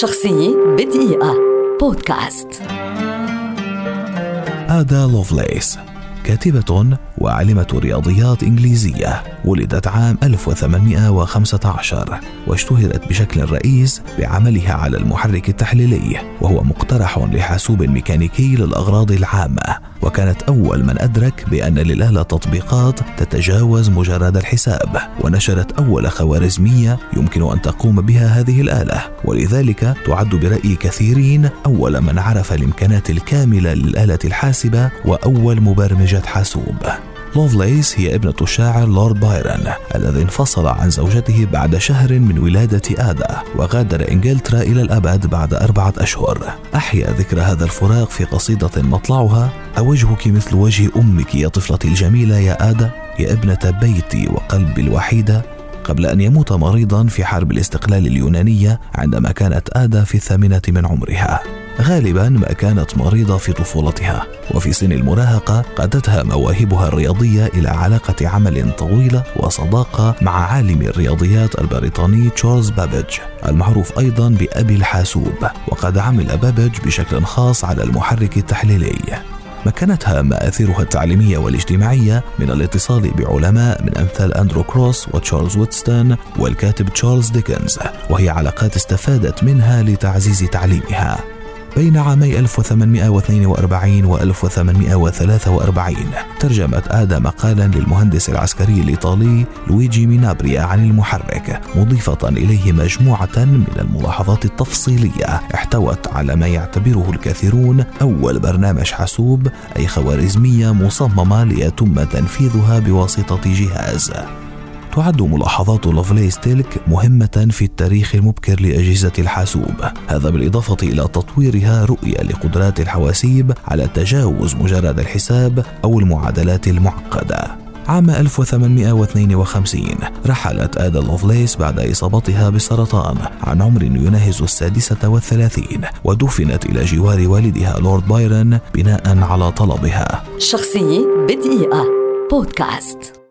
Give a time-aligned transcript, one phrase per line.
[0.00, 1.34] شخصية بدقيقة.
[1.80, 2.62] بودكاست.
[4.68, 5.78] آدا لوفليس
[6.24, 16.62] كاتبة وعالمة رياضيات إنجليزية ولدت عام 1815 واشتهرت بشكل رئيس بعملها على المحرك التحليلي وهو
[16.62, 19.91] مقترح لحاسوب ميكانيكي للأغراض العامة.
[20.02, 27.62] وكانت أول من أدرك بأن للآلة تطبيقات تتجاوز مجرد الحساب ونشرت أول خوارزمية يمكن أن
[27.62, 34.90] تقوم بها هذه الآلة ولذلك تعد برأي كثيرين أول من عرف الإمكانات الكاملة للآلة الحاسبة
[35.04, 36.76] وأول مبرمجة حاسوب.
[37.36, 43.42] لوفليس هي ابنة الشاعر لورد بايرن الذي انفصل عن زوجته بعد شهر من ولادة آدا
[43.56, 46.54] وغادر إنجلترا إلى الأبد بعد أربعة أشهر.
[46.74, 52.70] أحيا ذكر هذا الفراق في قصيدة مطلعها أوجهك مثل وجه أمك يا طفلتي الجميلة يا
[52.70, 55.42] آدا يا ابنة بيتي وقلبي الوحيدة
[55.84, 61.61] قبل أن يموت مريضا في حرب الاستقلال اليونانية عندما كانت آدا في الثامنة من عمرها.
[61.80, 68.72] غالبا ما كانت مريضة في طفولتها وفي سن المراهقة قادتها مواهبها الرياضية إلى علاقة عمل
[68.76, 76.80] طويلة وصداقة مع عالم الرياضيات البريطاني تشارلز بابج المعروف أيضا بأبي الحاسوب وقد عمل بابج
[76.84, 78.94] بشكل خاص على المحرك التحليلي.
[79.66, 87.30] مكنتها مآثرها التعليمية والاجتماعية من الاتصال بعلماء من أمثال أندرو كروس وتشارلز ويتستون والكاتب تشارلز
[87.30, 87.78] ديكنز
[88.10, 91.31] وهي علاقات استفادت منها لتعزيز تعليمها.
[91.76, 95.96] بين عامي 1842 و 1843
[96.40, 104.44] ترجمت آدا مقالا للمهندس العسكري الإيطالي لويجي مينابريا عن المحرك مضيفة إليه مجموعة من الملاحظات
[104.44, 105.40] التفصيلية.
[105.54, 114.12] احتوت على ما يعتبره الكثيرون أول برنامج حاسوب أي خوارزمية مصممة ليتم تنفيذها بواسطة جهاز.
[114.92, 119.74] تعد ملاحظات لوفليس تلك مهمة في التاريخ المبكر لأجهزة الحاسوب.
[120.06, 127.56] هذا بالإضافة إلى تطويرها رؤية لقدرات الحواسيب على تجاوز مجرد الحساب أو المعادلات المعقدة.
[127.88, 129.84] عام 1852
[130.26, 137.78] رحلت آدا لوفليس بعد إصابتها بالسرطان عن عمر يناهز السادسة والثلاثين ودفنت إلى جوار والدها
[137.78, 140.24] لورد بايرن بناء على طلبها.
[140.38, 141.84] شخصية بدقيقة.
[142.30, 143.21] بودكاست.